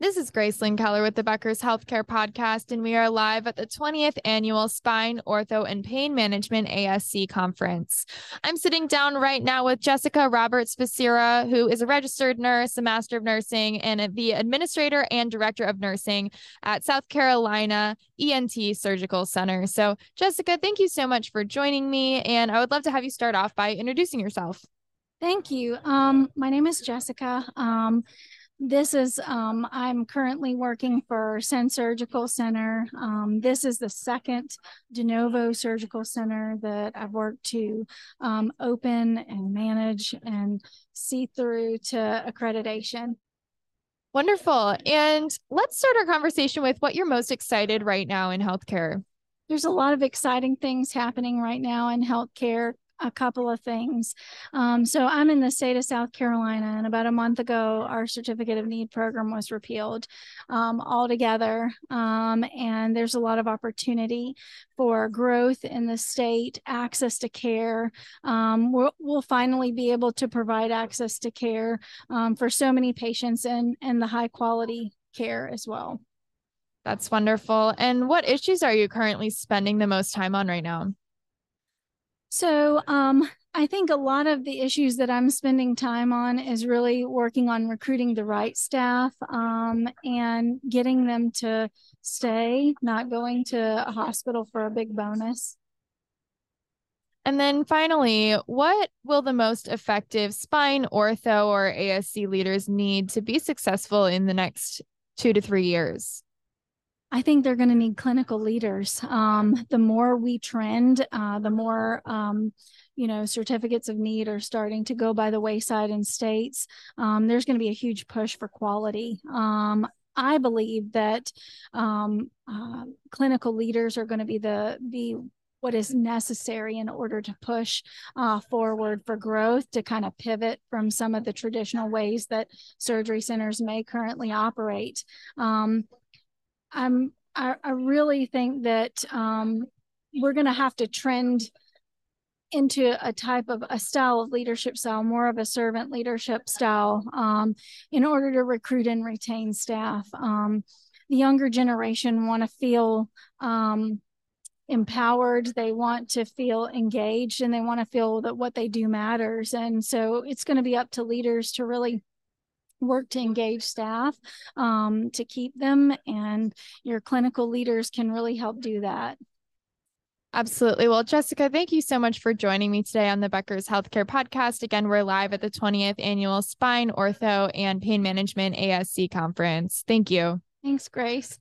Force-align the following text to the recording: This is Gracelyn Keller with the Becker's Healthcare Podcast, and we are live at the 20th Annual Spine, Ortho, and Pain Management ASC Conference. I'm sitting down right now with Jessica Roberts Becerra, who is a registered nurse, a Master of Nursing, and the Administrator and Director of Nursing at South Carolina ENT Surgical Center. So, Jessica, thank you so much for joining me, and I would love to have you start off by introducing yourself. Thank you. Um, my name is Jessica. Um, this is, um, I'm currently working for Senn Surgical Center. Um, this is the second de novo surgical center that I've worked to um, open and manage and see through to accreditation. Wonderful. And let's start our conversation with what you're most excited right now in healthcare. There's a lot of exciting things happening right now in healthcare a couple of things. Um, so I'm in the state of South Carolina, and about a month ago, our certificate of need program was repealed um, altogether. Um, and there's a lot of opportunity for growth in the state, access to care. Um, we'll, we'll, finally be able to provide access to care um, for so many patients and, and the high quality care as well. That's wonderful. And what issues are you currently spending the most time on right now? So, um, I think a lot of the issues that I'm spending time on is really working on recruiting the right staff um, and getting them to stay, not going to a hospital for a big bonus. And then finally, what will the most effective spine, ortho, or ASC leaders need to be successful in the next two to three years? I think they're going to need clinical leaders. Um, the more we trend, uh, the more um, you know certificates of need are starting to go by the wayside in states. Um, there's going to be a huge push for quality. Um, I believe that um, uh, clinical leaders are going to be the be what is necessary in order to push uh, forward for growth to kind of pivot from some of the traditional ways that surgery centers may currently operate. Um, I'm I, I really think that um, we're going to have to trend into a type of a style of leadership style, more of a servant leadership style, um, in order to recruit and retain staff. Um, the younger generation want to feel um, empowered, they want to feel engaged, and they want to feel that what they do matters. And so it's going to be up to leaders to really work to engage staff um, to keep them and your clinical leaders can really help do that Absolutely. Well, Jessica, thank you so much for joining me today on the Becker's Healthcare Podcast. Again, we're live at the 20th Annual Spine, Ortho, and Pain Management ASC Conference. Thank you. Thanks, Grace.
This 0.00 0.16
is 0.16 0.30
Gracelyn 0.30 0.78
Keller 0.78 1.02
with 1.02 1.16
the 1.16 1.24
Becker's 1.24 1.60
Healthcare 1.60 2.04
Podcast, 2.04 2.70
and 2.70 2.84
we 2.84 2.94
are 2.94 3.10
live 3.10 3.48
at 3.48 3.56
the 3.56 3.66
20th 3.66 4.16
Annual 4.24 4.68
Spine, 4.68 5.20
Ortho, 5.26 5.68
and 5.68 5.84
Pain 5.84 6.14
Management 6.14 6.68
ASC 6.68 7.28
Conference. 7.28 8.06
I'm 8.44 8.56
sitting 8.56 8.86
down 8.86 9.16
right 9.16 9.42
now 9.42 9.64
with 9.64 9.80
Jessica 9.80 10.28
Roberts 10.28 10.76
Becerra, 10.76 11.50
who 11.50 11.66
is 11.66 11.82
a 11.82 11.86
registered 11.86 12.38
nurse, 12.38 12.78
a 12.78 12.82
Master 12.82 13.16
of 13.16 13.24
Nursing, 13.24 13.80
and 13.80 14.14
the 14.14 14.32
Administrator 14.34 15.04
and 15.10 15.32
Director 15.32 15.64
of 15.64 15.80
Nursing 15.80 16.30
at 16.62 16.84
South 16.84 17.08
Carolina 17.08 17.96
ENT 18.20 18.52
Surgical 18.74 19.26
Center. 19.26 19.66
So, 19.66 19.96
Jessica, 20.14 20.60
thank 20.62 20.78
you 20.78 20.86
so 20.86 21.08
much 21.08 21.32
for 21.32 21.42
joining 21.42 21.90
me, 21.90 22.22
and 22.22 22.52
I 22.52 22.60
would 22.60 22.70
love 22.70 22.82
to 22.84 22.92
have 22.92 23.02
you 23.02 23.10
start 23.10 23.34
off 23.34 23.52
by 23.56 23.72
introducing 23.74 24.20
yourself. 24.20 24.64
Thank 25.20 25.50
you. 25.50 25.76
Um, 25.82 26.30
my 26.36 26.50
name 26.50 26.68
is 26.68 26.80
Jessica. 26.80 27.44
Um, 27.56 28.04
this 28.60 28.92
is, 28.92 29.20
um, 29.24 29.66
I'm 29.70 30.04
currently 30.04 30.54
working 30.54 31.02
for 31.06 31.40
Senn 31.40 31.70
Surgical 31.70 32.26
Center. 32.26 32.86
Um, 32.96 33.40
this 33.40 33.64
is 33.64 33.78
the 33.78 33.88
second 33.88 34.56
de 34.90 35.04
novo 35.04 35.52
surgical 35.52 36.04
center 36.04 36.58
that 36.62 36.92
I've 36.96 37.12
worked 37.12 37.44
to 37.44 37.86
um, 38.20 38.52
open 38.58 39.18
and 39.18 39.54
manage 39.54 40.14
and 40.24 40.60
see 40.92 41.30
through 41.36 41.78
to 41.78 42.24
accreditation. 42.26 43.14
Wonderful. 44.12 44.76
And 44.86 45.30
let's 45.50 45.78
start 45.78 45.96
our 45.96 46.06
conversation 46.06 46.62
with 46.62 46.78
what 46.80 46.94
you're 46.94 47.06
most 47.06 47.30
excited 47.30 47.84
right 47.84 48.08
now 48.08 48.30
in 48.30 48.40
healthcare. 48.40 49.04
There's 49.48 49.66
a 49.66 49.70
lot 49.70 49.94
of 49.94 50.02
exciting 50.02 50.56
things 50.56 50.92
happening 50.92 51.40
right 51.40 51.60
now 51.60 51.90
in 51.90 52.04
healthcare 52.04 52.72
a 53.00 53.10
couple 53.10 53.50
of 53.50 53.60
things. 53.60 54.14
Um, 54.52 54.84
so 54.84 55.06
I'm 55.06 55.30
in 55.30 55.40
the 55.40 55.50
state 55.50 55.76
of 55.76 55.84
South 55.84 56.12
Carolina, 56.12 56.74
and 56.76 56.86
about 56.86 57.06
a 57.06 57.12
month 57.12 57.38
ago, 57.38 57.86
our 57.88 58.06
certificate 58.06 58.58
of 58.58 58.66
need 58.66 58.90
program 58.90 59.30
was 59.30 59.50
repealed 59.50 60.06
um, 60.48 60.80
altogether. 60.80 61.72
Um, 61.90 62.44
and 62.56 62.96
there's 62.96 63.14
a 63.14 63.20
lot 63.20 63.38
of 63.38 63.48
opportunity 63.48 64.34
for 64.76 65.08
growth 65.08 65.64
in 65.64 65.86
the 65.86 65.96
state, 65.98 66.60
access 66.66 67.18
to 67.18 67.28
care. 67.28 67.90
Um, 68.24 68.72
we'll, 68.72 68.94
we'll, 68.98 69.22
finally 69.28 69.72
be 69.72 69.90
able 69.92 70.12
to 70.12 70.26
provide 70.28 70.70
access 70.70 71.18
to 71.18 71.30
care 71.30 71.80
um, 72.08 72.34
for 72.34 72.48
so 72.48 72.72
many 72.72 72.92
patients 72.92 73.44
and, 73.44 73.76
and 73.82 74.00
the 74.00 74.06
high 74.06 74.28
quality 74.28 74.92
care 75.14 75.48
as 75.52 75.66
well. 75.66 76.00
That's 76.84 77.10
wonderful. 77.10 77.74
And 77.76 78.08
what 78.08 78.26
issues 78.26 78.62
are 78.62 78.72
you 78.72 78.88
currently 78.88 79.28
spending 79.28 79.76
the 79.76 79.86
most 79.86 80.14
time 80.14 80.34
on 80.34 80.48
right 80.48 80.62
now? 80.62 80.94
So, 82.38 82.80
um, 82.86 83.28
I 83.52 83.66
think 83.66 83.90
a 83.90 83.96
lot 83.96 84.28
of 84.28 84.44
the 84.44 84.60
issues 84.60 84.98
that 84.98 85.10
I'm 85.10 85.28
spending 85.28 85.74
time 85.74 86.12
on 86.12 86.38
is 86.38 86.64
really 86.64 87.04
working 87.04 87.48
on 87.48 87.66
recruiting 87.66 88.14
the 88.14 88.24
right 88.24 88.56
staff 88.56 89.12
um, 89.28 89.88
and 90.04 90.60
getting 90.68 91.08
them 91.08 91.32
to 91.38 91.68
stay, 92.00 92.74
not 92.80 93.10
going 93.10 93.42
to 93.46 93.88
a 93.88 93.90
hospital 93.90 94.46
for 94.52 94.64
a 94.64 94.70
big 94.70 94.94
bonus. 94.94 95.56
And 97.24 97.40
then 97.40 97.64
finally, 97.64 98.34
what 98.46 98.88
will 99.02 99.22
the 99.22 99.32
most 99.32 99.66
effective 99.66 100.32
spine, 100.32 100.86
ortho, 100.92 101.48
or 101.48 101.72
ASC 101.72 102.28
leaders 102.28 102.68
need 102.68 103.08
to 103.10 103.20
be 103.20 103.40
successful 103.40 104.06
in 104.06 104.26
the 104.26 104.34
next 104.34 104.80
two 105.16 105.32
to 105.32 105.40
three 105.40 105.64
years? 105.64 106.22
I 107.10 107.22
think 107.22 107.42
they're 107.42 107.56
going 107.56 107.70
to 107.70 107.74
need 107.74 107.96
clinical 107.96 108.38
leaders. 108.38 109.00
Um, 109.08 109.66
the 109.70 109.78
more 109.78 110.16
we 110.16 110.38
trend, 110.38 111.06
uh, 111.10 111.38
the 111.38 111.50
more 111.50 112.02
um, 112.04 112.52
you 112.96 113.06
know 113.06 113.24
certificates 113.24 113.88
of 113.88 113.96
need 113.96 114.28
are 114.28 114.40
starting 114.40 114.84
to 114.86 114.94
go 114.94 115.14
by 115.14 115.30
the 115.30 115.40
wayside 115.40 115.90
in 115.90 116.04
states. 116.04 116.66
Um, 116.98 117.26
there's 117.26 117.44
going 117.44 117.58
to 117.58 117.62
be 117.62 117.70
a 117.70 117.74
huge 117.74 118.06
push 118.08 118.36
for 118.36 118.48
quality. 118.48 119.20
Um, 119.32 119.86
I 120.16 120.38
believe 120.38 120.92
that 120.92 121.32
um, 121.72 122.30
uh, 122.50 122.84
clinical 123.10 123.54
leaders 123.54 123.96
are 123.96 124.04
going 124.04 124.18
to 124.18 124.24
be 124.24 124.38
the 124.38 124.78
be 124.90 125.16
what 125.60 125.74
is 125.74 125.94
necessary 125.94 126.78
in 126.78 126.88
order 126.88 127.20
to 127.20 127.36
push 127.42 127.82
uh, 128.16 128.40
forward 128.50 129.02
for 129.06 129.16
growth 129.16 129.68
to 129.72 129.82
kind 129.82 130.04
of 130.04 130.16
pivot 130.18 130.60
from 130.70 130.90
some 130.90 131.14
of 131.14 131.24
the 131.24 131.32
traditional 131.32 131.88
ways 131.88 132.26
that 132.26 132.48
surgery 132.78 133.20
centers 133.20 133.60
may 133.60 133.82
currently 133.82 134.30
operate. 134.30 135.04
Um, 135.36 135.84
I'm 136.72 137.12
I, 137.34 137.54
I 137.62 137.70
really 137.70 138.26
think 138.26 138.64
that 138.64 139.04
um, 139.10 139.64
we're 140.14 140.32
going 140.32 140.46
to 140.46 140.52
have 140.52 140.74
to 140.76 140.86
trend 140.86 141.42
into 142.50 142.96
a 143.06 143.12
type 143.12 143.48
of 143.48 143.62
a 143.68 143.78
style 143.78 144.20
of 144.20 144.32
leadership 144.32 144.76
style, 144.76 145.04
more 145.04 145.28
of 145.28 145.38
a 145.38 145.44
servant 145.44 145.90
leadership 145.90 146.48
style, 146.48 147.04
um, 147.12 147.54
in 147.92 148.04
order 148.04 148.32
to 148.32 148.42
recruit 148.42 148.86
and 148.86 149.04
retain 149.04 149.52
staff. 149.52 150.08
Um, 150.14 150.64
the 151.10 151.16
younger 151.16 151.48
generation 151.48 152.26
want 152.26 152.42
to 152.42 152.48
feel 152.48 153.08
um, 153.40 154.00
empowered, 154.68 155.52
they 155.54 155.72
want 155.72 156.10
to 156.10 156.24
feel 156.24 156.66
engaged, 156.66 157.40
and 157.42 157.52
they 157.52 157.60
want 157.60 157.80
to 157.80 157.86
feel 157.86 158.22
that 158.22 158.36
what 158.36 158.54
they 158.54 158.68
do 158.68 158.88
matters. 158.88 159.54
And 159.54 159.84
so 159.84 160.24
it's 160.26 160.44
going 160.44 160.56
to 160.56 160.62
be 160.62 160.76
up 160.76 160.90
to 160.92 161.02
leaders 161.02 161.52
to 161.52 161.66
really 161.66 162.02
work 162.80 163.08
to 163.10 163.20
engage 163.20 163.62
staff 163.62 164.16
um, 164.56 165.10
to 165.10 165.24
keep 165.24 165.52
them 165.58 165.94
and 166.06 166.54
your 166.84 167.00
clinical 167.00 167.48
leaders 167.48 167.90
can 167.90 168.10
really 168.10 168.36
help 168.36 168.60
do 168.60 168.80
that 168.80 169.18
Absolutely. 170.34 170.88
Well, 170.88 171.04
Jessica, 171.04 171.48
thank 171.48 171.72
you 171.72 171.80
so 171.80 171.98
much 171.98 172.20
for 172.20 172.34
joining 172.34 172.70
me 172.70 172.82
today 172.82 173.08
on 173.08 173.20
the 173.20 173.30
Becker's 173.30 173.66
Healthcare 173.66 174.04
Podcast. 174.04 174.62
Again, 174.62 174.86
we're 174.86 175.02
live 175.02 175.32
at 175.32 175.40
the 175.40 175.50
20th 175.50 175.98
Annual 175.98 176.42
Spine, 176.42 176.90
Ortho, 176.90 177.50
and 177.54 177.80
Pain 177.80 178.02
Management 178.02 178.54
ASC 178.56 179.10
Conference. 179.10 179.84
Thank 179.88 180.10
you. 180.10 180.40
Thanks, 180.62 180.88
Grace. 180.88 181.38